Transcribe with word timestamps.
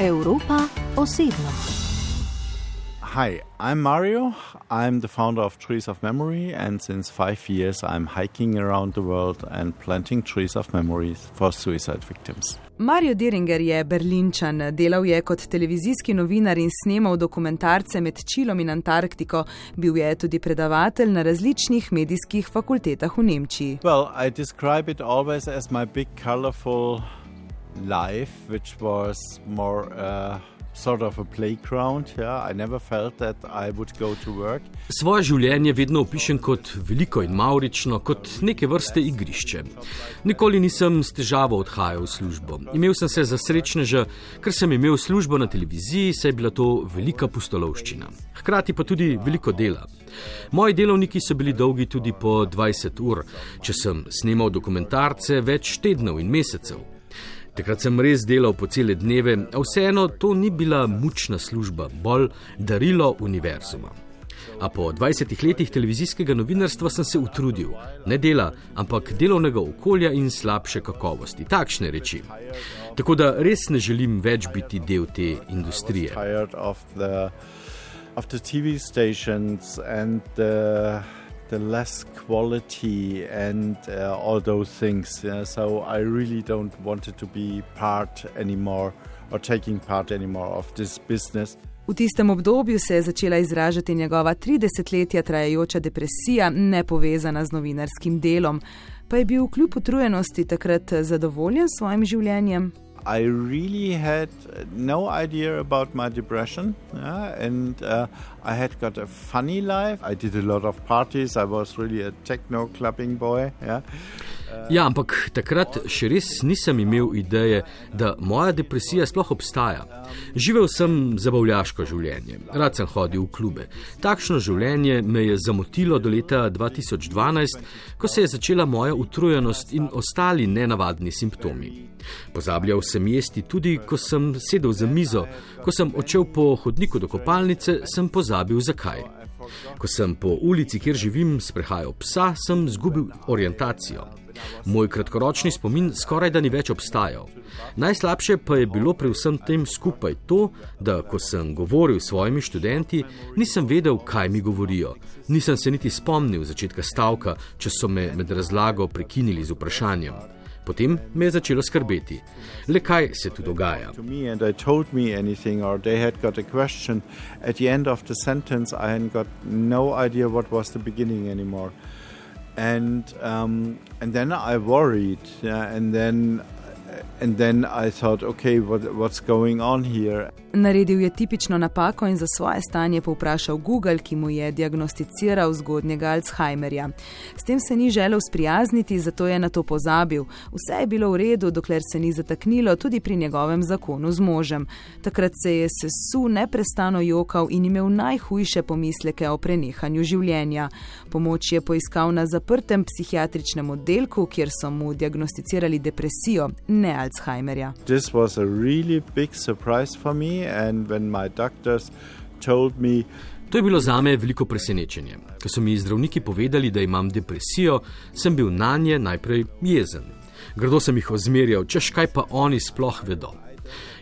Evropa 0.00 0.68
osebno. 0.96 1.50
Hi, 3.00 3.40
I'm 3.58 3.80
Mario. 3.80 4.34
I'm 4.70 5.00
the 5.00 5.08
founder 5.08 5.42
of 5.42 5.58
Trees 5.58 5.88
of 5.88 6.02
Memory, 6.02 6.54
and 6.54 6.82
since 6.82 7.10
five 7.10 7.38
years, 7.48 7.82
I'm 7.82 8.06
hiking 8.06 8.58
around 8.58 8.92
the 8.92 9.00
world 9.00 9.44
and 9.50 9.72
planting 9.84 10.22
trees 10.22 10.56
of 10.56 10.74
memories 10.74 11.30
for 11.34 11.52
suicide 11.52 12.04
victims. 12.08 12.58
Mario 12.78 13.14
Deringer 13.14 13.60
je 13.60 13.84
berlinčan, 13.84 14.62
delal 14.72 15.06
je 15.06 15.20
kot 15.22 15.46
televizijski 15.48 16.14
novinar 16.14 16.58
in 16.58 16.70
snemal 16.84 17.16
dokumentarce 17.16 18.00
med 18.00 18.20
Čilom 18.34 18.60
in 18.60 18.70
Antarktiko, 18.70 19.44
bil 19.76 19.96
je 19.96 20.14
tudi 20.14 20.38
predavatelj 20.38 21.10
na 21.10 21.22
različnih 21.22 21.92
medijskih 21.92 22.48
fakultetah 22.48 23.18
v 23.18 23.22
Nemčiji. 23.22 23.78
Well, 23.82 24.12
I 24.26 24.30
describe 24.30 24.90
it 24.90 25.00
always 25.00 25.48
as 25.48 25.70
my 25.70 25.86
big, 25.86 26.08
colorful 26.24 27.00
life, 27.84 28.32
which 28.48 28.76
was 28.80 29.16
more. 29.46 29.92
Uh, 29.94 30.38
Sort 30.76 31.00
of 31.00 31.18
a 31.18 31.24
playground, 31.24 32.12
yeah. 32.18 32.50
I 32.50 32.52
never 32.52 32.78
felt 32.78 33.16
that 33.16 33.36
I 33.44 33.70
would 33.70 33.98
go 33.98 34.14
to 34.24 34.30
work. 34.32 34.62
Svoje 34.92 35.22
življenje 35.30 35.72
vedno 35.72 36.02
opišem 36.04 36.36
kot 36.36 36.68
veliko 36.76 37.22
in 37.24 37.32
maurično, 37.32 38.02
kot 38.04 38.28
neke 38.44 38.68
vrste 38.68 39.00
igrišče. 39.00 39.62
Nikoli 40.28 40.60
nisem 40.60 40.98
s 41.00 41.14
težavo 41.16 41.56
odhajal 41.64 42.04
v 42.04 42.10
službo. 42.12 42.58
Imel 42.76 42.92
sem 42.94 43.08
se 43.08 43.24
za 43.24 43.38
srečneža, 43.40 44.04
ker 44.44 44.52
sem 44.52 44.74
imel 44.76 44.98
službo 45.00 45.38
na 45.40 45.48
televiziji, 45.48 46.12
saj 46.12 46.28
je 46.28 46.36
bila 46.42 46.50
to 46.52 46.66
velika 46.94 47.28
pustolovščina. 47.28 48.10
Hkrati 48.42 48.74
pa 48.76 48.84
tudi 48.84 49.14
veliko 49.16 49.56
dela. 49.56 49.86
Moji 50.52 50.76
delovniki 50.76 51.24
so 51.24 51.34
bili 51.34 51.56
dolgi 51.56 51.86
tudi 51.88 52.12
po 52.12 52.42
20 52.44 53.00
ur, 53.00 53.24
če 53.64 53.72
sem 53.72 54.04
snemal 54.12 54.52
dokumentarce 54.52 55.40
več 55.40 55.78
tednov 55.80 56.20
in 56.20 56.28
mesecev. 56.28 56.95
Takrat 57.56 57.80
sem 57.80 58.00
res 58.04 58.26
delal 58.28 58.52
po 58.52 58.66
cele 58.68 58.94
dneve, 59.00 59.32
a 59.48 59.60
vseeno 59.62 60.10
to 60.20 60.34
ni 60.36 60.50
bila 60.52 60.82
mučna 60.86 61.38
služba, 61.40 61.88
bolj 61.88 62.28
darilo 62.58 63.14
univerzuma. 63.20 63.88
A 64.60 64.68
po 64.68 64.90
20 64.92 65.32
letih 65.44 65.70
televizijskega 65.72 66.34
novinarstva 66.36 66.90
sem 66.92 67.04
se 67.04 67.18
utrudil, 67.18 67.72
ne 68.06 68.18
dela, 68.20 68.50
ampak 68.76 69.14
delovnega 69.16 69.60
okolja 69.60 70.12
in 70.12 70.30
slabše 70.30 70.80
kakovosti, 70.84 71.48
takšne 71.48 71.90
reči. 71.90 72.22
Tako 72.96 73.16
da 73.16 73.32
res 73.40 73.68
ne 73.72 73.80
želim 73.80 74.20
več 74.20 74.48
biti 74.52 74.80
del 74.80 75.08
te 75.08 75.34
industrije. 75.48 76.12
Of 78.16 78.28
the 78.28 78.38
TV 78.38 78.78
stations 78.80 79.78
and 79.78 80.20
the 80.36 81.02
the 81.48 81.58
less 81.58 82.04
quality 82.26 83.26
and 83.26 83.76
uh, 83.88 84.18
all 84.18 84.40
those 84.40 84.70
things. 84.78 85.24
Yeah? 85.24 85.44
So 85.44 85.80
I 85.80 85.98
really 85.98 86.42
don't 86.42 86.72
want 86.84 87.16
to 87.16 87.26
be 87.26 87.62
part 87.74 88.24
anymore 88.36 88.92
or 89.30 89.38
taking 89.38 89.78
part 89.78 90.10
anymore 90.10 90.48
of 90.58 90.74
this 90.74 90.98
business. 91.08 91.56
V 91.88 91.94
tistem 91.94 92.30
obdobju 92.30 92.78
se 92.78 92.94
je 92.94 93.02
začela 93.02 93.36
izražati 93.36 93.94
njegova 93.94 94.34
30-letja 94.34 95.22
trajajoča 95.22 95.80
depresija, 95.80 96.50
ne 96.50 96.84
povezana 96.84 97.44
z 97.44 97.52
novinarskim 97.52 98.20
delom. 98.20 98.60
Pa 99.08 99.16
je 99.16 99.24
bil 99.24 99.48
kljub 99.48 99.76
utrujenosti 99.76 100.44
takrat 100.44 100.92
zadovoljen 100.92 101.68
s 101.68 101.78
svojim 101.78 102.04
življenjem? 102.04 102.72
I 103.06 103.22
really 103.22 103.94
had 103.94 104.28
no 104.76 105.08
idea 105.24 105.60
about 105.60 105.94
my 105.94 106.08
depression, 106.08 106.74
yeah? 106.94 107.46
and 107.46 107.82
uh, 107.82 108.06
I 108.46 108.54
had 108.54 108.78
got 108.80 108.96
a 108.96 109.06
funny 109.06 109.60
life. 109.60 109.98
I 110.04 110.14
did 110.14 110.36
a 110.36 110.42
lot 110.42 110.64
of 110.64 110.84
parties. 110.86 111.36
I 111.36 111.44
was 111.44 111.76
really 111.78 112.02
a 112.02 112.12
techno 112.24 112.66
clubbing 112.68 113.16
boy. 113.16 113.50
Yeah? 113.60 113.80
Ja, 114.70 114.84
ampak 114.86 115.12
takrat 115.34 115.78
še 115.90 116.08
res 116.10 116.28
nisem 116.46 116.78
imel 116.82 117.12
ideje, 117.18 117.62
da 117.94 118.12
moja 118.18 118.54
depresija 118.56 119.06
sploh 119.06 119.32
obstaja. 119.34 119.84
Živel 120.38 120.68
sem 120.70 120.94
zabavljaško 121.22 121.86
življenje, 121.90 122.38
rad 122.54 122.78
sem 122.78 122.88
hodil 122.90 123.26
v 123.26 123.32
klube. 123.34 123.66
Takšno 124.02 124.38
življenje 124.42 125.00
me 125.02 125.26
je 125.26 125.40
zamotilo 125.42 125.98
do 126.02 126.10
leta 126.12 126.44
2012, 126.54 127.58
ko 127.98 128.10
se 128.10 128.24
je 128.24 128.32
začela 128.36 128.66
moja 128.66 128.94
utrujenost 128.94 129.74
in 129.74 129.90
ostali 129.92 130.46
nenavadni 130.46 131.14
simptomi. 131.14 131.72
Pozabljal 132.34 132.82
sem 132.86 133.06
jesti 133.10 133.42
tudi, 133.42 133.76
ko 133.82 133.98
sem 133.98 134.30
sedel 134.38 134.74
za 134.78 134.86
mizo, 134.86 135.24
ko 135.64 135.74
sem 135.74 135.90
odšel 135.90 136.28
po 136.34 136.52
hodniku 136.62 137.02
do 137.02 137.10
kopalnice, 137.10 137.80
sem 137.90 138.08
pozabil 138.08 138.35
zakaj. 138.60 139.02
Ko 139.78 139.86
sem 139.86 140.14
po 140.14 140.36
ulici, 140.42 140.80
kjer 140.80 140.96
živim, 140.96 141.40
sprehajal 141.40 141.92
psa, 142.00 142.34
sem 142.46 142.68
zgubil 142.68 143.10
orientacijo. 143.26 144.06
Moj 144.64 144.88
kratkoročni 144.88 145.50
spomin 145.50 145.92
skoraj 145.94 146.30
da 146.30 146.40
ni 146.40 146.50
več 146.52 146.70
obstajal. 146.70 147.28
Najslabše 147.76 148.36
pa 148.36 148.58
je 148.60 148.66
bilo 148.66 148.92
pri 148.94 149.10
vsem 149.14 149.38
tem 149.38 149.66
skupaj 149.66 150.14
to, 150.26 150.50
da 150.80 151.00
ko 151.02 151.18
sem 151.18 151.54
govoril 151.54 152.00
s 152.00 152.10
svojimi 152.10 152.40
študenti, 152.40 153.04
nisem 153.36 153.66
vedel, 153.66 153.98
kaj 153.98 154.28
mi 154.28 154.40
govorijo. 154.40 154.94
Nisem 155.28 155.56
se 155.56 155.70
niti 155.70 155.90
spomnil 155.90 156.44
začetka 156.44 156.82
stavka, 156.82 157.36
če 157.58 157.70
so 157.80 157.88
me 157.88 158.10
med 158.16 158.30
razlago 158.30 158.88
prekinili 158.88 159.44
z 159.44 159.56
vprašanjem. 159.56 160.35
Potem 160.66 160.98
me 161.14 161.26
je 161.26 161.30
začelo 161.30 161.62
skrbeti. 161.62 162.18
Le 162.68 162.80
kaj 162.80 163.10
se 163.14 163.30
tu 163.30 163.42
dogaja? 163.42 163.92
and 172.56 173.14
um, 173.20 173.78
and 174.00 174.12
then 174.12 174.32
I 174.32 174.56
worried, 174.56 175.18
yeah, 175.42 175.74
and 175.74 175.94
then 175.94 176.42
and 177.20 177.36
then 177.36 177.64
I 177.64 177.90
thought, 177.90 178.22
okay, 178.22 178.60
what, 178.60 178.82
what's 178.82 179.20
going 179.26 179.60
on 179.60 179.84
here? 179.84 180.30
Naredil 180.52 181.00
je 181.00 181.10
tipično 181.10 181.58
napako 181.58 182.06
in 182.06 182.16
za 182.16 182.26
svoje 182.36 182.60
stanje 182.62 183.00
povprašal 183.00 183.56
Google, 183.56 183.98
ki 183.98 184.16
mu 184.16 184.30
je 184.30 184.52
diagnosticiral 184.52 185.52
zgodnjega 185.52 186.06
Alzheimerja. 186.06 186.88
S 187.36 187.44
tem 187.44 187.60
se 187.60 187.76
ni 187.76 187.90
želel 187.90 188.20
sprijazniti, 188.28 188.98
zato 188.98 189.26
je 189.26 189.38
na 189.38 189.48
to 189.48 189.62
pozabil. 189.62 190.24
Vse 190.24 190.80
je 190.80 190.86
bilo 190.86 191.10
v 191.10 191.16
redu, 191.16 191.50
dokler 191.50 191.82
se 191.92 192.00
ni 192.00 192.12
zataknilo 192.12 192.76
tudi 192.76 193.00
pri 193.00 193.16
njegovem 193.16 193.62
zakonu 193.62 194.12
z 194.12 194.20
možem. 194.20 194.66
Takrat 195.02 195.32
se 195.42 195.56
je 195.56 195.68
sesu 195.68 196.28
neprestano 196.28 197.00
jokal 197.00 197.46
in 197.50 197.64
imel 197.64 197.88
najhujše 197.88 198.62
pomisleke 198.62 199.28
o 199.28 199.38
prenehanju 199.38 200.04
življenja. 200.04 200.68
Pomoč 201.10 201.52
je 201.52 201.60
poiskal 201.60 202.12
na 202.12 202.26
zaprtem 202.26 202.84
psihiatričnem 202.84 203.70
oddelku, 203.70 204.26
kjer 204.26 204.48
so 204.60 204.70
mu 204.70 204.94
diagnosticirali 204.94 205.78
depresijo, 205.78 206.50
ne 206.68 206.95
Alzheimerja. 206.96 207.72
This 207.84 208.14
was 208.14 208.38
a 208.38 208.44
really 208.44 209.02
big 209.14 209.34
surprise 209.34 209.98
for 209.98 210.14
me 210.14 210.46
and 210.48 210.88
when 210.88 211.10
my 211.10 211.28
doctors 211.28 211.90
told 212.40 212.80
me 212.80 213.04
To 213.50 213.58
je 213.58 213.62
bilo 213.62 213.80
za 213.80 214.00
me 214.00 214.16
veliko 214.16 214.44
presenečenje. 214.44 215.16
Ko 215.42 215.48
so 215.48 215.60
mi 215.60 215.78
zdravniki 215.78 216.20
povedali, 216.20 216.70
da 216.70 216.80
imam 216.80 217.08
depresijo, 217.08 217.80
sem 218.14 218.36
bil 218.36 218.50
na 218.50 218.76
nje 218.78 218.98
najprej 218.98 219.44
jezen. 219.62 220.02
Grdo 220.56 220.80
sem 220.80 220.96
jih 220.96 221.10
ozmerjal, 221.10 221.64
češ 221.64 221.90
kaj 221.90 222.06
pa 222.06 222.24
oni 222.30 222.60
sploh 222.60 223.02
vedo. 223.06 223.32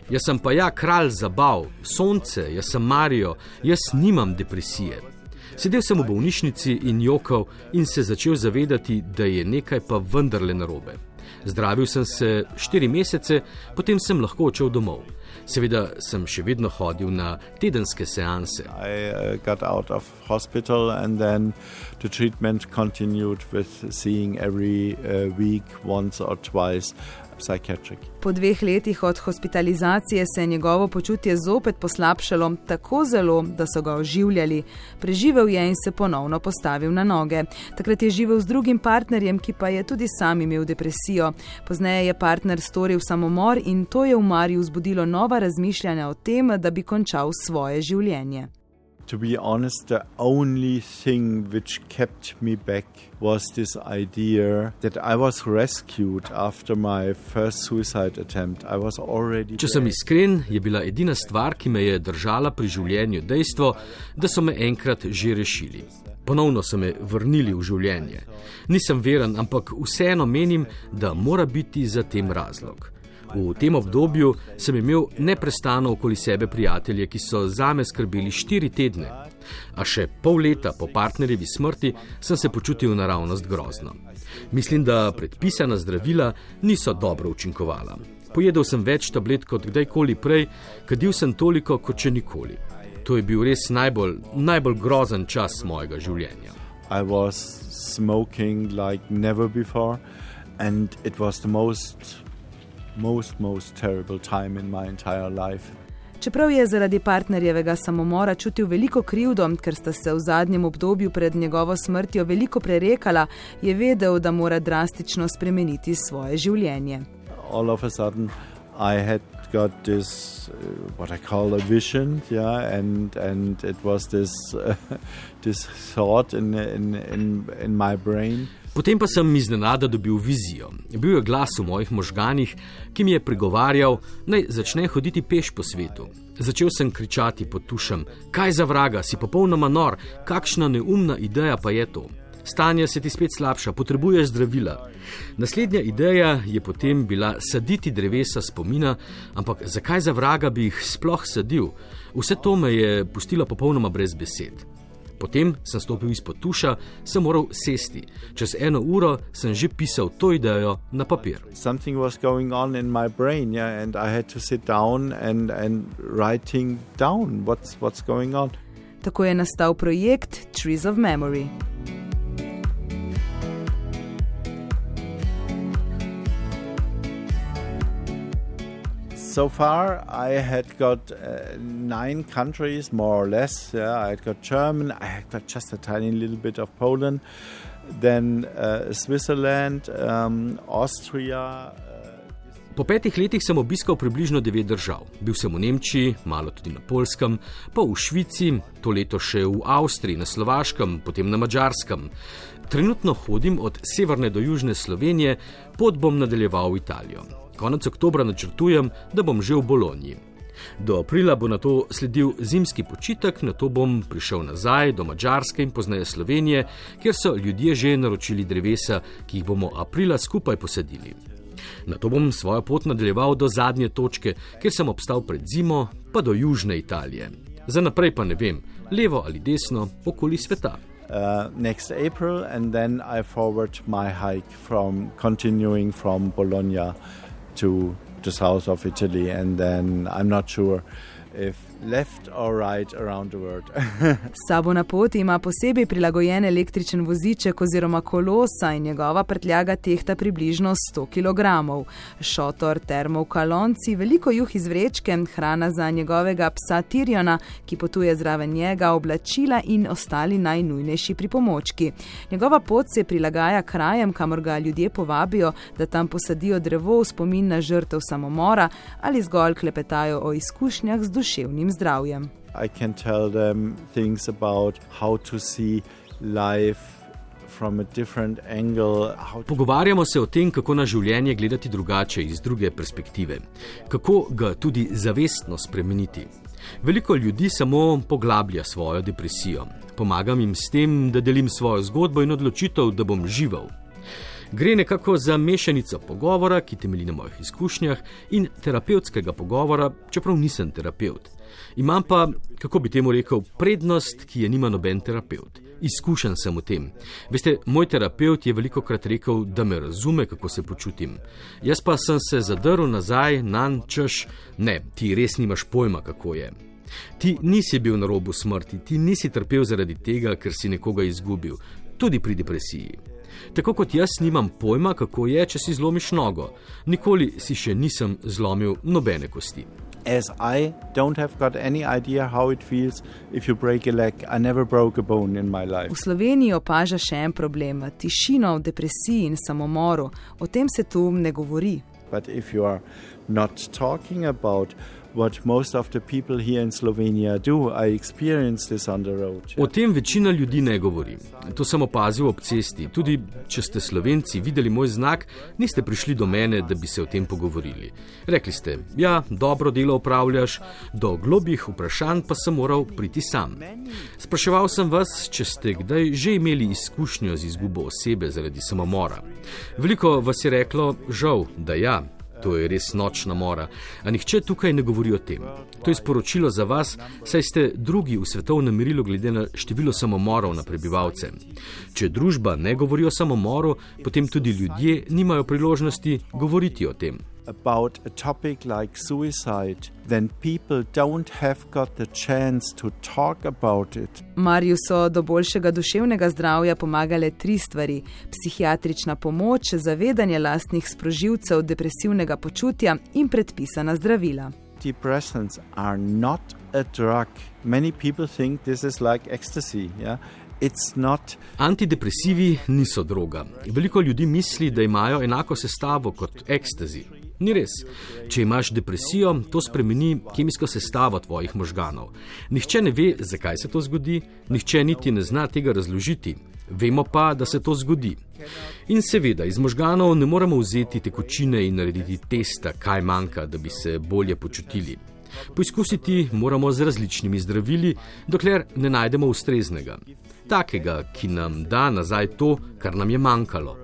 Jaz 0.09 0.25
sem 0.25 0.39
pa 0.39 0.51
ja 0.51 0.71
kralj 0.71 1.09
zabav, 1.09 1.65
sonce, 1.81 2.47
jaz 2.53 2.71
sem 2.71 2.81
Marijo, 2.81 3.35
jaz 3.63 3.79
nimam 3.93 4.35
depresije. 4.35 5.01
Sedel 5.57 5.81
sem 5.81 6.01
v 6.01 6.07
bolnišnici 6.07 6.79
in 6.89 7.01
jokal 7.01 7.45
in 7.73 7.85
se 7.85 8.03
začel 8.03 8.35
zavedati, 8.35 9.01
da 9.17 9.25
je 9.25 9.45
nekaj 9.45 9.79
pa 9.87 9.97
vendarle 9.97 10.53
narobe. 10.53 10.97
Zdravil 11.45 11.87
sem 11.87 12.05
se 12.05 12.43
štiri 12.57 12.87
mesece, 12.87 13.41
potem 13.75 13.99
sem 13.99 14.21
lahko 14.21 14.49
odšel 14.49 14.71
domov. 14.73 15.03
Seveda 15.45 15.87
sem 16.01 16.23
še 16.25 16.41
vedno 16.45 16.71
hodil 16.73 17.11
na 17.13 17.35
tedenske 17.61 18.07
seanse. 18.09 18.63
I 18.65 19.11
uh, 19.11 19.35
got 19.45 19.61
out 19.61 19.91
of 19.91 20.07
hospital 20.25 20.89
and 20.89 21.19
then 21.19 21.53
the 21.99 22.09
treatment 22.09 22.71
continued 22.71 23.43
with 23.51 23.93
seeing 23.93 24.39
every 24.39 24.97
uh, 25.05 25.29
week 25.37 25.65
once 25.83 26.21
or 26.21 26.35
twice 26.37 26.93
Po 28.21 28.31
dveh 28.31 28.63
letih 28.63 29.03
od 29.03 29.17
hospitalizacije 29.17 30.25
se 30.35 30.41
je 30.41 30.47
njegovo 30.47 30.87
počutje 30.87 31.37
zopet 31.37 31.75
poslabšalo 31.77 32.55
tako 32.67 33.05
zelo, 33.05 33.41
da 33.41 33.65
so 33.73 33.81
ga 33.81 33.93
oživljali. 33.93 34.63
Preživel 34.99 35.49
je 35.49 35.67
in 35.67 35.75
se 35.83 35.91
ponovno 35.91 36.39
postavil 36.39 36.93
na 36.93 37.03
noge. 37.03 37.43
Takrat 37.77 38.01
je 38.01 38.09
živel 38.09 38.39
z 38.39 38.45
drugim 38.45 38.79
partnerjem, 38.79 39.39
ki 39.39 39.53
pa 39.53 39.69
je 39.69 39.83
tudi 39.83 40.07
sam 40.19 40.41
imel 40.41 40.65
depresijo. 40.65 41.33
Pozneje 41.67 42.05
je 42.05 42.19
partner 42.19 42.61
storil 42.61 42.99
samomor 42.99 43.61
in 43.65 43.85
to 43.85 44.05
je 44.05 44.15
v 44.15 44.21
Mariju 44.21 44.59
vzbudilo 44.59 45.05
nova 45.05 45.39
razmišljanja 45.39 46.07
o 46.07 46.13
tem, 46.13 46.51
da 46.57 46.71
bi 46.71 46.83
končal 46.83 47.31
svoje 47.45 47.81
življenje. 47.81 48.47
To 49.07 49.19
be 49.19 49.37
honest, 49.37 49.89
the 49.89 50.03
only 50.17 50.79
thing 50.79 51.51
which 51.51 51.79
kept 51.89 52.41
me 52.41 52.55
back 52.55 52.85
was 53.19 53.43
this 53.53 53.77
idea 53.77 54.73
that 54.81 54.97
I 54.97 55.15
was 55.15 55.45
rescued 55.45 56.25
after 56.33 56.75
my 56.75 57.13
first 57.13 57.65
suicide 57.65 58.17
attempt. 58.17 58.65
I 58.65 58.77
was 58.77 58.97
already. 58.97 59.57
Če 59.61 59.69
sem 59.69 59.85
iskren, 59.85 60.39
je 60.49 60.59
bila 60.59 60.81
edina 60.81 61.13
stvar, 61.13 61.53
ki 61.53 61.69
me 61.69 61.83
je 61.85 61.99
držala 62.01 62.49
pri 62.57 62.65
življenju, 62.65 63.21
dejstvo, 63.29 63.69
da 64.17 64.27
so 64.27 64.41
me 64.41 64.57
enkrat 64.57 65.05
že 65.05 65.37
rešili. 65.37 65.85
Ponovno 66.25 66.65
so 66.65 66.81
me 66.81 66.95
vrnili 66.97 67.53
v 67.53 67.61
življenje. 67.61 68.25
Nisem 68.73 69.05
veren, 69.05 69.37
ampak 69.37 69.69
vseeno 69.85 70.25
menim, 70.25 70.65
da 70.91 71.13
mora 71.13 71.45
biti 71.45 71.85
za 71.85 72.01
tem 72.01 72.33
razlog. 72.33 72.89
V 73.35 73.53
tem 73.59 73.75
obdobju 73.75 74.33
sem 74.57 74.75
imel 74.75 75.09
neprestano 75.17 75.91
okoli 75.91 76.15
sebe 76.15 76.47
prijatelje, 76.47 77.07
ki 77.07 77.19
so 77.19 77.47
zame 77.47 77.83
skrbeli 77.85 78.31
štiri 78.31 78.69
tedne. 78.69 79.11
A 79.75 79.83
še 79.85 80.07
pol 80.23 80.39
leta 80.47 80.71
po 80.79 80.87
partnerjevi 80.87 81.45
smrti 81.45 81.91
sem 82.19 82.37
se 82.37 82.49
počutil 82.49 82.95
naravnost 82.95 83.47
grozno. 83.47 83.93
Mislim, 84.51 84.83
da 84.83 85.11
predpisana 85.11 85.77
zdravila 85.77 86.33
niso 86.61 86.93
dobro 86.93 87.29
učinkovala. 87.29 87.97
Pojedel 88.33 88.63
sem 88.63 88.83
več 88.83 89.11
tablet 89.15 89.45
kot 89.47 89.67
kdajkoli 89.67 90.15
prej, 90.15 90.47
kadil 90.87 91.13
sem 91.13 91.33
toliko 91.33 91.77
kot 91.77 91.99
še 91.99 92.11
nikoli. 92.11 92.57
To 93.05 93.19
je 93.19 93.23
bil 93.23 93.43
res 93.45 93.69
najbolj, 93.69 94.17
najbolj 94.33 94.79
grozen 94.81 95.25
čas 95.29 95.61
mojega 95.63 95.99
življenja. 96.01 96.55
I 96.89 97.01
was 97.01 97.35
smoking 97.71 98.69
like 98.75 99.09
never 99.09 99.47
before, 99.47 99.99
and 100.59 100.95
it 101.03 101.19
was 101.19 101.39
the 101.39 101.47
most, 101.47 102.24
most, 102.97 103.39
most 103.39 103.75
terrible 103.75 104.19
time 104.19 104.59
in 104.59 104.69
my 104.69 104.87
entire 104.87 105.29
life. 105.29 105.71
Čeprav 106.19 106.51
je 106.51 106.67
zaradi 106.67 106.99
partnerjevega 106.99 107.75
samomora 107.75 108.35
čutil 108.35 108.67
veliko 108.67 109.01
krivdo, 109.01 109.49
ker 109.61 109.75
sta 109.75 109.93
se 109.93 110.13
v 110.13 110.19
zadnjem 110.19 110.65
obdobju 110.65 111.09
pred 111.09 111.35
njegovo 111.35 111.75
smrtjo 111.77 112.23
veliko 112.23 112.59
prerekala, 112.59 113.27
je 113.61 113.73
vedel, 113.73 114.19
da 114.19 114.31
mora 114.31 114.59
drastično 114.59 115.27
spremeniti 115.27 115.95
svoje 115.95 116.37
življenje. 116.37 117.01
All 117.51 117.69
of 117.69 117.83
a 117.83 117.89
sudden, 117.89 118.29
I 118.79 118.99
had 118.99 119.21
got 119.51 119.71
this, 119.83 120.49
uh, 120.49 120.53
what 120.97 121.11
I 121.11 121.17
call 121.17 121.53
a 121.53 121.57
vision, 121.57 122.21
yeah, 122.29 122.77
and 122.79 123.15
and 123.15 123.63
it 123.63 123.77
was 123.83 124.07
this 124.07 124.31
uh, 124.53 124.75
this 125.43 125.67
thought 125.93 126.33
in 126.33 126.53
in 126.53 126.95
in 126.95 127.45
in 127.61 127.77
my 127.77 127.95
brain. 127.95 128.47
Potem 128.75 128.99
pa 128.99 129.07
sem 129.07 129.35
iznenada 129.35 129.87
dobil 129.87 130.17
vizijo. 130.17 130.69
Bil 130.97 131.15
je 131.15 131.21
glas 131.21 131.49
v 131.59 131.63
mojih 131.63 131.91
možganjih, 131.91 132.55
ki 132.93 133.03
mi 133.03 133.13
je 133.15 133.23
pregovarjal, 133.23 134.01
naj 134.27 134.49
začne 134.51 134.89
hoditi 134.91 135.21
peš 135.21 135.53
po 135.55 135.63
svetu. 135.63 136.09
Začel 136.39 136.67
sem 136.77 136.91
kričati 136.91 137.47
pod 137.47 137.63
tušem: 137.71 138.03
Kaj 138.35 138.51
za 138.51 138.65
vraga, 138.67 139.03
si 139.03 139.15
popolnoma 139.17 139.71
nor, 139.71 139.95
kakšna 140.27 140.67
neumna 140.67 141.15
ideja 141.17 141.55
pa 141.57 141.71
je 141.71 141.85
to. 141.85 142.05
Stanje 142.43 142.87
se 142.87 142.99
ti 142.99 143.09
spet 143.09 143.31
slabša, 143.37 143.71
potrebuješ 143.71 144.27
zdravila. 144.27 144.89
Naslednja 145.37 145.79
ideja 145.81 146.41
je 146.45 146.61
potem 146.61 147.07
bila 147.07 147.35
saditi 147.39 147.91
drevesa 147.91 148.41
spomina, 148.41 148.97
ampak 149.33 149.63
zakaj 149.65 150.01
za 150.01 150.11
vraga 150.11 150.49
bi 150.49 150.67
jih 150.67 150.83
sploh 150.83 151.23
sadil? 151.25 151.71
Vse 152.15 152.35
to 152.43 152.55
me 152.55 152.75
je 152.75 153.05
pustilo 153.05 153.45
popolnoma 153.45 153.89
brez 153.89 154.13
besed. 154.13 154.74
Potem 155.19 155.55
sem 155.63 155.79
stopil 155.79 156.11
izpod 156.11 156.39
tuša, 156.43 156.75
sem 157.03 157.23
moral 157.23 157.47
sesti. 157.51 158.03
Čez 158.35 158.55
eno 158.59 158.81
uro 158.81 159.17
sem 159.33 159.53
že 159.53 159.69
pisal 159.69 160.11
to 160.19 160.33
idejo 160.35 160.79
na 160.91 161.05
papir. 161.05 161.39
Something 161.53 161.97
was 161.99 162.17
going 162.17 162.53
on 162.53 162.75
in 162.75 162.91
my 162.91 163.07
brain, 163.07 163.53
yeah, 163.53 163.81
and 163.81 163.95
I 163.95 164.11
had 164.11 164.27
to 164.33 164.39
sit 164.39 164.65
down 164.65 165.13
and 165.13 165.51
and 165.51 165.87
writing 165.99 166.79
down 166.97 167.45
what's 167.45 167.79
what's 167.79 168.03
going 168.03 168.35
on. 168.35 168.51
Tako 169.01 169.23
je 169.25 169.33
nastal 169.33 169.73
projekt 169.73 170.47
Trees 170.51 170.85
of 170.85 170.97
Memory. 170.97 171.47
So 179.35 179.49
far 179.49 180.01
I 180.07 180.39
had 180.39 180.77
got 180.77 181.11
uh, 181.11 181.17
nine 181.59 182.23
countries, 182.23 182.93
more 182.93 183.25
or 183.25 183.27
less. 183.27 183.73
Yeah, 183.73 184.05
I 184.05 184.09
had 184.09 184.23
got 184.23 184.41
German, 184.41 184.91
I 184.91 185.05
had 185.05 185.29
got 185.29 185.43
just 185.47 185.73
a 185.73 185.77
tiny 185.77 186.11
little 186.11 186.37
bit 186.37 186.57
of 186.57 186.69
Poland, 186.79 187.19
then 187.99 188.45
uh, 188.45 188.93
Switzerland, 188.93 189.89
um, 189.89 190.59
Austria. 190.69 191.71
Po 192.75 192.83
petih 192.83 193.17
letih 193.17 193.43
sem 193.43 193.57
obiskal 193.57 193.95
približno 193.99 194.39
devet 194.39 194.67
držav. 194.71 195.03
Bil 195.19 195.35
sem 195.35 195.51
v 195.51 195.59
Nemčiji, 195.67 196.15
malo 196.25 196.51
tudi 196.55 196.71
na 196.71 196.79
Polskem, 196.79 197.39
pa 197.75 197.83
v 197.83 197.95
Švici, 197.95 198.51
to 198.79 198.95
leto 198.95 199.19
še 199.19 199.43
v 199.43 199.63
Avstriji, 199.63 200.19
na 200.19 200.27
Slovaškem, 200.27 200.99
potem 201.03 201.27
na 201.27 201.39
Mačarskem. 201.39 202.07
Trenutno 202.71 203.13
hodim 203.27 203.59
od 203.59 203.83
severne 203.83 204.31
do 204.31 204.39
južne 204.39 204.75
Slovenije, 204.75 205.39
pot 205.75 205.99
bom 205.99 206.19
nadaljeval 206.19 206.71
v 206.71 206.79
Italijo. 206.83 207.44
Konec 207.57 207.87
oktobra 207.87 208.23
načrtujem, 208.23 208.89
da 209.13 209.23
bom 209.23 209.41
že 209.41 209.55
v 209.55 209.61
Bologni. 209.61 210.15
Do 210.79 210.99
aprila 210.99 211.35
bo 211.35 211.47
na 211.47 211.57
to 211.57 211.87
sledil 211.91 212.33
zimski 212.39 212.83
počitek, 212.83 213.41
na 213.41 213.53
to 213.53 213.69
bom 213.69 214.03
prišel 214.09 214.43
nazaj 214.43 214.91
do 214.91 215.03
Mačarske 215.03 215.63
in 215.63 215.71
pozneje 215.71 216.05
Slovenije, 216.05 216.67
kjer 217.01 217.15
so 217.15 217.35
ljudje 217.35 217.75
že 217.75 217.97
naročili 217.97 218.45
drevesa, 218.45 219.01
ki 219.27 219.37
jih 219.37 219.45
bomo 219.45 219.71
aprila 219.75 220.17
skupaj 220.17 220.55
posadili. 220.55 221.15
Na 221.85 221.97
to 221.97 222.09
bom 222.09 222.31
svojo 222.31 222.61
pot 222.61 222.85
nadaljeval 222.85 223.35
do 223.35 223.47
zadnje 223.47 223.89
točke, 223.89 224.33
kjer 224.61 224.73
sem 224.73 224.89
obstal 224.89 225.21
pred 225.21 225.41
zimo, 225.55 225.87
pa 226.13 226.21
do 226.21 226.33
južne 226.33 226.77
Italije. 226.77 227.29
Za 227.67 227.81
naprej 227.81 228.15
pa 228.15 228.23
ne 228.23 228.35
vem, 228.35 228.61
levo 228.91 229.23
ali 229.25 229.39
desno, 229.39 229.87
okoli 230.05 230.37
sveta. 230.37 230.77
Uh, 231.05 231.51
next 231.57 231.91
April, 231.91 232.43
and 232.43 232.73
then 232.73 233.01
I 233.19 233.21
forward 233.21 233.79
my 233.85 234.09
hike 234.09 234.49
from 234.67 235.11
continuing 235.21 235.93
from 235.93 236.33
Bologna 236.35 236.95
to 237.57 237.95
the 238.23 238.31
south 238.31 238.67
of 238.67 238.85
Italy, 238.85 239.29
and 239.29 239.57
then 239.57 240.07
I'm 240.11 240.29
not 240.29 240.49
sure 240.49 240.83
if 241.33 241.57
left 241.85 242.29
or 242.35 242.57
right 242.57 242.93
around 242.93 243.29
the 243.29 243.37
world. 243.37 243.63
Sabo 244.47 244.73
na 244.73 244.83
poti 244.83 245.19
ima 245.19 245.39
posebej 245.39 245.85
prilagojen 245.85 246.45
električen 246.45 247.05
voziček 247.05 247.61
oziroma 247.61 248.01
kolo, 248.01 248.45
saj 248.59 248.79
njegova 248.79 249.23
prtljaga 249.23 249.75
tehta 249.75 250.15
približno 250.15 250.75
100 250.95 251.05
kg. 251.09 251.85
Šotor, 252.19 252.79
termov 252.79 253.25
kalonci, 253.25 253.95
veliko 253.95 254.31
juh 254.31 254.55
iz 254.55 254.67
vrečke, 254.67 255.17
hrana 255.35 255.71
za 255.71 255.89
njegovega 255.91 256.49
psa 256.49 256.81
Tirjona, 256.81 257.37
ki 257.65 257.77
potuje 257.77 258.15
zraven 258.15 258.49
njega, 258.53 258.91
oblačila 258.91 259.61
in 259.63 259.87
ostali 259.87 260.37
najnujnejši 260.37 261.13
pripomočki. 261.13 261.91
Njegova 262.31 262.59
pot 262.59 262.85
se 262.93 263.03
prilagaja 263.03 263.61
krajem, 263.61 264.13
kamor 264.13 264.41
ga 264.41 264.59
ljudje 264.59 264.89
povabijo, 264.89 265.51
da 265.77 265.85
tam 265.85 266.07
posadijo 266.07 266.59
drevo 266.59 266.99
v 266.99 267.05
spomin 267.05 267.47
na 267.47 267.61
žrtev 267.61 267.99
samomora 268.09 268.69
ali 269.01 269.21
zgolj 269.21 269.53
klepetajo 269.53 270.19
o 270.23 270.33
izkušnjah 270.33 271.01
z 271.01 271.11
duševnim 271.11 271.71
zdravjem. 271.75 272.29
I 272.55 272.67
can 272.79 272.93
tell 272.93 273.31
them 273.31 273.75
things 273.93 274.29
about 274.29 274.79
how 274.99 275.17
to 275.29 275.39
see 275.39 275.81
life. 276.21 277.05
Pogovarjamo 279.47 280.05
se 280.05 280.19
o 280.19 280.25
tem, 280.25 280.49
kako 280.51 280.73
na 280.75 280.85
življenje 280.85 281.35
gledati 281.35 281.69
drugače, 281.69 282.23
iz 282.23 282.41
druge 282.43 282.71
perspektive, 282.71 283.37
kako 283.87 284.25
ga 284.29 284.53
tudi 284.53 284.87
zavestno 284.91 285.57
spremeniti. 285.57 286.25
Veliko 286.83 287.15
ljudi 287.15 287.49
samo 287.49 288.01
poglablja 288.09 288.63
svojo 288.63 289.01
depresijo. 289.01 289.67
Pomagam 289.95 290.39
jim 290.39 290.55
s 290.55 290.69
tem, 290.71 291.11
da 291.11 291.21
delim 291.21 291.49
svojo 291.49 291.83
zgodbo 291.83 292.21
in 292.21 292.31
odločitev, 292.31 292.91
da 292.91 293.03
bom 293.03 293.27
živel. 293.27 293.69
Gre 294.51 294.75
nekako 294.75 295.17
za 295.17 295.37
mešanico 295.37 295.99
pogovora, 295.99 296.59
ki 296.61 296.75
temelji 296.75 297.05
na 297.05 297.13
mojih 297.13 297.39
izkušnjah, 297.39 298.03
in 298.31 298.49
terapevtskega 298.61 299.33
pogovora, 299.33 299.91
čeprav 300.09 300.37
nisem 300.37 300.71
terapeut. 300.71 301.34
Imam 301.75 302.03
pa, 302.03 302.27
kako 302.59 302.79
bi 302.79 302.89
temu 302.89 303.11
rekel, 303.11 303.41
prednost, 303.57 304.25
ki 304.25 304.41
je 304.41 304.49
nima 304.49 304.69
noben 304.69 304.99
terapeut. 304.99 305.59
Izkušen 305.81 306.35
sem 306.39 306.55
v 306.55 306.61
tem. 306.61 306.85
Veste, 307.31 307.57
moj 307.65 307.89
terapeut 307.91 308.45
je 308.45 308.53
veliko 308.53 308.81
krat 308.81 309.05
rekel, 309.05 309.43
da 309.45 309.63
me 309.63 309.79
razume, 309.79 310.25
kako 310.25 310.49
se 310.49 310.63
počutim. 310.63 311.17
Jaz 311.63 311.81
pa 311.81 311.97
sem 311.97 312.19
se 312.29 312.41
zadrl 312.41 312.87
nazaj 312.87 313.43
na 313.43 313.65
češ, 313.87 314.27
ne, 314.57 314.79
ti 314.95 315.15
res 315.15 315.37
nimaš 315.37 315.63
pojma, 315.63 316.01
kako 316.01 316.35
je. 316.35 316.51
Ti 317.19 317.37
nisi 317.41 317.79
bil 317.79 317.97
na 317.97 318.07
robu 318.07 318.33
smrti, 318.33 318.79
ti 318.85 318.97
nisi 318.97 319.29
trpel 319.29 319.63
zaradi 319.63 319.95
tega, 319.95 320.35
ker 320.35 320.53
si 320.53 320.69
nekoga 320.69 321.03
izgubil, 321.03 321.57
tudi 321.97 322.19
pri 322.19 322.35
depresiji. 322.35 323.14
Tako 323.53 323.73
kot 323.73 323.95
jaz 323.95 324.19
nimam 324.21 324.49
pojma, 324.49 324.93
kako 324.93 325.27
je, 325.27 325.45
če 325.45 325.59
si 325.59 325.73
zlomiš 325.73 326.11
nogo. 326.11 326.51
Nikoli 326.85 327.33
si 327.39 327.55
še 327.55 327.75
nisem 327.75 328.17
zlomil 328.23 328.75
nobene 328.83 329.27
kosti. 329.27 329.65
as 330.05 330.29
I 330.39 330.73
don't 330.93 331.17
have 331.17 331.37
got 331.39 331.55
any 331.55 331.83
idea 331.83 332.27
how 332.27 332.49
it 332.49 332.63
feels 332.63 333.01
if 333.31 333.47
you 333.47 333.55
break 333.55 333.87
a 333.87 333.91
leg. 333.91 334.23
I 334.29 334.37
never 334.37 334.65
broke 334.65 334.97
a 334.97 335.01
bone 335.01 335.35
in 335.35 335.49
my 335.49 335.65
life. 335.65 335.91
V 335.91 335.97
Sloveniji 335.97 336.53
opaža 336.53 336.99
še 337.01 337.17
en 337.25 337.33
problem: 337.33 337.83
tišino, 337.97 338.59
depresiji 338.61 339.25
in 339.25 339.37
samomoru. 339.37 340.11
O 340.39 340.47
tem 340.47 340.69
se 340.69 340.83
tu 340.83 341.11
ne 341.11 341.31
govori. 341.31 341.81
But 342.11 342.29
if 342.29 342.53
you 342.53 342.65
are 342.65 342.81
not 343.27 343.67
talking 343.73 344.25
about 344.25 344.75
what 345.15 345.45
most 345.45 345.75
of 345.75 345.89
the 345.89 345.99
people 345.99 346.37
here 346.37 346.61
in 346.61 346.71
Slovenia 346.71 347.37
do. 347.39 347.69
I 347.69 347.95
experienced 347.95 348.69
this 348.69 348.87
on 348.87 349.03
the 349.03 349.11
road. 349.11 349.41
O 349.57 349.67
tem 349.67 349.93
večina 349.93 350.31
ljudi 350.31 350.61
ne 350.61 350.79
govori. 350.79 351.17
To 351.55 351.65
sem 351.65 351.81
opazil 351.81 352.27
ob 352.27 352.41
cesti. 352.41 352.87
Tudi 352.93 353.19
če 353.47 353.61
ste 353.61 353.79
slovenci 353.79 354.41
videli 354.41 354.69
moj 354.69 354.87
znak, 354.87 355.27
niste 355.57 355.81
prišli 355.81 356.15
do 356.15 356.25
mene, 356.25 356.61
da 356.61 356.75
bi 356.75 356.87
se 356.87 357.01
o 357.01 357.05
tem 357.05 357.25
pogovorili. 357.25 357.91
Rekli 358.27 358.53
ste, 358.53 358.77
ja, 358.97 359.23
dobro 359.29 359.71
delo 359.71 359.95
upravljaš, 359.95 360.59
do 360.93 361.15
globih 361.17 361.67
vprašanj 361.69 362.25
pa 362.27 362.35
sem 362.35 362.53
moral 362.53 362.85
priti 362.85 363.21
sam. 363.21 363.55
Spraševal 364.17 364.67
sem 364.69 364.89
vas, 364.89 365.29
če 365.31 365.45
ste 365.45 365.75
kdaj 365.81 366.13
že 366.13 366.35
imeli 366.35 366.71
izkušnjo 366.71 367.37
z 367.37 367.45
izgubo 367.45 367.87
osebe 367.91 368.31
zaradi 368.31 368.61
samomora. 368.61 369.21
Veliko 369.77 370.19
vas 370.19 370.45
je 370.45 370.51
reklo, 370.51 370.95
žal, 371.09 371.45
da 371.57 371.73
ja. 371.73 372.01
To 372.43 372.57
je 372.57 372.67
res 372.67 372.93
nočna 372.93 373.33
mora, 373.33 373.67
a 374.03 374.11
nihče 374.11 374.41
tukaj 374.41 374.73
ne 374.73 374.81
govori 374.81 375.13
o 375.13 375.17
tem. 375.17 375.43
To 375.83 375.91
je 375.91 375.95
sporočilo 375.95 376.49
za 376.49 376.63
vas, 376.63 376.97
saj 377.23 377.41
ste 377.41 377.67
drugi 377.75 378.17
v 378.17 378.25
svetovnem 378.25 378.75
merilu 378.75 379.03
glede 379.03 379.31
na 379.31 379.45
število 379.53 379.93
samomorov 379.93 380.55
na 380.55 380.63
prebivalce. 380.63 381.31
Če 381.93 382.09
družba 382.09 382.55
ne 382.55 382.75
govori 382.75 383.05
o 383.05 383.11
samomoru, 383.11 383.75
potem 384.03 384.27
tudi 384.27 384.51
ljudje 384.51 385.05
nimajo 385.09 385.43
priložnosti 385.43 386.19
govoriti 386.33 386.87
o 386.87 386.93
tem 386.93 387.34
about 387.47 387.99
a 388.05 388.09
topic 388.09 388.65
like 388.65 388.97
suicide, 389.07 389.89
then 390.07 390.29
people 390.41 390.83
don't 390.93 391.29
have 391.29 391.59
got 391.71 391.89
the 391.95 392.05
chance 392.05 392.73
to 392.75 392.89
talk 393.15 393.45
about 393.45 393.95
it. 393.95 394.23
Marju 394.35 394.75
so 394.87 395.09
do 395.09 395.21
boljšega 395.21 395.71
duševnega 395.71 396.29
zdravja 396.29 396.75
pomagale 396.75 397.31
tri 397.31 397.57
stvari: 397.57 398.03
psihiatrična 398.31 399.15
pomoč, 399.15 399.73
zavedanje 399.73 400.39
lastnih 400.39 400.89
sprožilcev 400.89 401.61
depresivnega 401.61 402.37
počutja 402.37 402.97
in 403.13 403.27
predpisana 403.27 403.95
zdravila. 403.95 404.51
Depressants 404.83 405.59
are 405.75 405.97
not 405.97 406.41
a 406.73 406.83
drug. 406.97 407.27
Many 407.63 407.91
people 407.91 408.27
think 408.27 408.61
this 408.63 408.83
is 408.83 409.01
like 409.01 409.29
ecstasy. 409.31 409.89
Yeah? 409.99 410.17
Antidepresivi 411.57 412.57
niso 412.67 413.03
droga. 413.03 413.45
Veliko 413.65 414.01
ljudi 414.01 414.25
misli, 414.25 414.71
da 414.71 414.81
imajo 414.81 415.23
enako 415.23 415.55
sestavo 415.55 416.11
kot 416.11 416.43
ekstazi. 416.47 417.24
Ni 417.39 417.53
res. 417.53 417.71
Če 418.31 418.45
imaš 418.45 418.71
depresijo, 418.71 419.33
to 419.51 419.61
spremeni 419.61 420.15
kemijsko 420.35 420.67
sestavo 420.67 421.19
tvojih 421.19 421.55
možganov. 421.55 422.13
Nihče 422.49 422.81
ne 422.81 422.91
ve, 422.95 423.09
zakaj 423.19 423.57
se 423.61 423.71
to 423.71 423.81
zgodi, 423.81 424.21
nihče 424.49 424.83
niti 424.83 425.11
ne 425.11 425.21
zna 425.21 425.47
tega 425.47 425.73
razložiti. 425.75 426.35
Vemo 426.69 427.03
pa, 427.03 427.33
da 427.33 427.45
se 427.45 427.59
to 427.59 427.75
zgodi. 427.75 428.15
In 428.87 429.01
seveda, 429.01 429.45
iz 429.45 429.57
možganov 429.57 430.15
ne 430.15 430.25
moremo 430.25 430.57
vzeti 430.57 430.99
tekočine 430.99 431.65
in 431.67 431.75
narediti 431.75 432.17
testa, 432.29 432.73
kaj 432.79 433.01
manjka, 433.01 433.45
da 433.45 433.57
bi 433.57 433.69
se 433.69 433.99
bolje 433.99 434.35
počutili. 434.35 434.97
Poizkusiti 435.55 436.29
moramo 436.31 436.71
z 436.71 436.87
različnimi 436.87 437.39
zdravili, 437.39 437.95
dokler 438.27 438.63
ne 438.75 438.89
najdemo 438.89 439.27
ustreznega. 439.27 439.97
Takega, 440.47 441.03
ki 441.13 441.27
nam 441.27 441.63
da 441.63 441.89
nazaj 441.89 442.27
to, 442.39 442.55
kar 442.79 442.95
nam 442.95 443.09
je 443.09 443.17
manjkalo. 443.17 443.77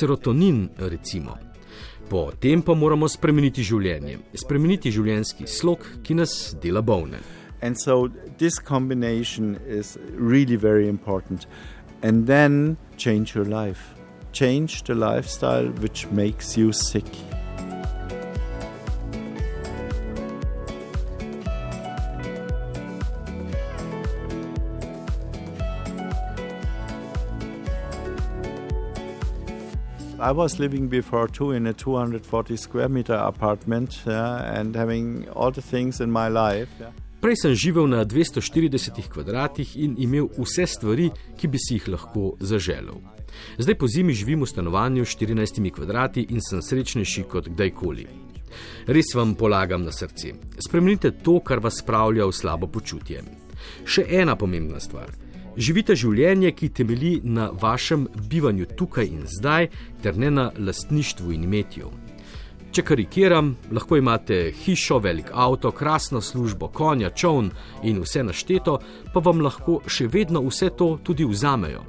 Serotonin, 0.00 0.68
recimo. 0.78 1.45
Potem 2.08 2.62
pa 2.62 2.74
moramo 2.78 3.08
spremeniti 3.10 3.64
življenje, 3.66 4.20
spremeniti 4.38 4.92
življenjski 4.94 5.48
slog, 5.50 5.82
ki 6.06 6.14
nas 6.14 6.54
dela 6.62 6.82
bolne. 6.82 7.18
And 7.62 7.74
so 7.80 8.08
this 8.38 8.60
combination 8.60 9.56
is 9.66 9.98
really 10.14 10.56
very 10.56 10.88
important. 10.88 11.46
And 12.02 12.26
then 12.26 12.76
change 12.96 13.34
your 13.34 13.44
life. 13.44 13.94
Change 14.32 14.84
the 14.84 14.94
lifestyle 14.94 15.66
which 15.82 16.06
makes 16.12 16.56
you 16.56 16.70
sick. 16.72 17.10
I 30.26 30.32
was 30.32 30.58
living 30.58 30.88
before 30.88 31.28
too 31.28 31.52
in 31.52 31.66
a 31.68 31.72
240 31.72 32.56
square 32.56 32.88
meter 32.88 33.14
apartment 33.14 34.02
yeah, 34.06 34.58
and 34.58 34.74
having 34.74 35.28
all 35.28 35.52
the 35.52 35.62
things 35.62 36.00
in 36.00 36.10
my 36.10 36.28
life. 36.28 36.68
Yeah. 36.80 36.90
Prej 37.20 37.36
sem 37.38 37.54
živel 37.54 37.86
na 37.86 38.02
240 38.04 39.06
kvadratih 39.06 39.76
in 39.78 39.94
imel 40.02 40.26
vse 40.34 40.66
stvari, 40.66 41.12
ki 41.38 41.46
bi 41.46 41.60
si 41.62 41.78
jih 41.78 41.86
lahko 41.94 42.32
zaželel. 42.40 42.98
Zdaj 43.58 43.78
po 43.78 43.86
zimi 43.86 44.14
živim 44.18 44.42
v 44.42 44.50
stanovanju 44.50 45.04
s 45.06 45.14
14 45.14 45.70
kvadrati 45.70 46.26
in 46.34 46.42
sem 46.42 46.62
srečnejši 46.62 47.22
kot 47.30 47.46
kdajkoli. 47.46 48.06
Res 48.90 49.14
vam 49.14 49.36
polagam 49.38 49.86
na 49.86 49.94
srce. 49.94 50.34
Spremenite 50.58 51.14
to, 51.22 51.38
kar 51.38 51.62
vas 51.62 51.78
spravlja 51.78 52.26
v 52.26 52.34
slabo 52.34 52.66
počutje. 52.66 53.22
Še 53.86 54.08
ena 54.10 54.34
pomembna 54.34 54.82
stvar. 54.82 55.14
Živite 55.56 55.94
življenje, 55.96 56.50
ki 56.52 56.68
temelji 56.68 57.14
na 57.24 57.46
vašem 57.48 58.02
bivanju 58.28 58.66
tukaj 58.76 59.06
in 59.08 59.22
zdaj, 59.38 59.70
ter 60.04 60.18
ne 60.20 60.28
na 60.30 60.50
lastništvu 60.52 61.32
in 61.32 61.46
imetju. 61.48 61.88
Če 62.76 62.84
karikiram, 62.84 63.54
lahko 63.72 63.96
imate 63.96 64.50
hišo, 64.52 64.98
velik 65.00 65.30
avto, 65.32 65.72
krasno 65.72 66.20
službo, 66.20 66.68
konja, 66.68 67.08
čovn 67.08 67.48
in 67.88 68.02
vse 68.04 68.26
našteto, 68.28 68.76
pa 69.14 69.24
vam 69.24 69.40
lahko 69.40 69.80
še 69.88 70.10
vedno 70.12 70.44
vse 70.44 70.68
to 70.76 70.98
tudi 71.02 71.24
vzamejo. 71.24 71.86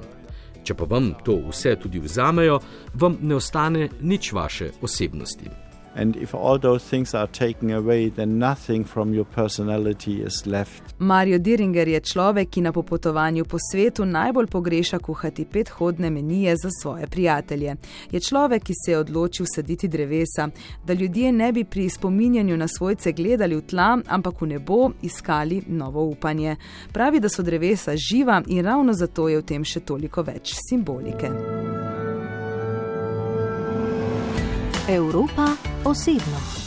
Če 0.64 0.72
pa 0.74 0.88
vam 0.88 1.12
to 1.24 1.36
vse 1.50 1.76
tudi 1.82 2.00
vzamejo, 2.00 2.62
vam 2.96 3.20
ne 3.20 3.36
ostane 3.36 3.90
nič 4.00 4.32
vaše 4.32 4.72
osebnosti. 4.80 5.67
And 5.98 6.16
if 6.16 6.34
all 6.34 6.58
those 6.58 6.84
things 6.90 7.14
are 7.14 7.26
taken 7.26 7.70
away, 7.70 8.08
then 8.08 8.38
nothing 8.38 8.84
from 8.84 9.14
your 9.14 9.24
personality 9.24 10.22
is 10.22 10.46
left. 10.46 10.82
Mario 10.98 11.38
Diringer 11.38 11.88
je 11.88 12.00
človek, 12.00 12.50
ki 12.50 12.60
na 12.60 12.72
popotovanju 12.72 13.44
po 13.44 13.58
svetu 13.72 14.04
najbolj 14.04 14.46
pogreša 14.46 14.98
kuhati 14.98 15.44
pethodne 15.44 16.10
menije 16.10 16.54
za 16.56 16.70
svoje 16.82 17.06
prijatelje. 17.06 17.76
Je 18.10 18.20
človek, 18.20 18.62
ki 18.62 18.72
se 18.84 18.90
je 18.90 18.98
odločil 18.98 19.46
saditi 19.54 19.88
drevesa, 19.88 20.48
da 20.84 20.92
ljudje 20.92 21.32
ne 21.32 21.52
bi 21.52 21.64
pri 21.64 21.88
spominjanju 21.88 22.56
na 22.56 22.68
svojce 22.68 23.12
gledali 23.12 23.56
v 23.56 23.62
tla, 23.62 23.98
ampak 24.06 24.40
v 24.40 24.46
nebo 24.46 24.90
iskali 25.02 25.62
novo 25.66 26.04
upanje. 26.04 26.56
Pravi, 26.92 27.20
da 27.20 27.28
so 27.28 27.42
drevesa 27.42 27.96
živa 27.96 28.42
in 28.46 28.64
ravno 28.64 28.92
zato 28.92 29.28
je 29.28 29.38
v 29.38 29.42
tem 29.42 29.64
še 29.64 29.80
toliko 29.80 30.22
več 30.22 30.54
simbolike. 30.68 31.30
Evropa 34.88 35.77
osebno. 35.88 36.57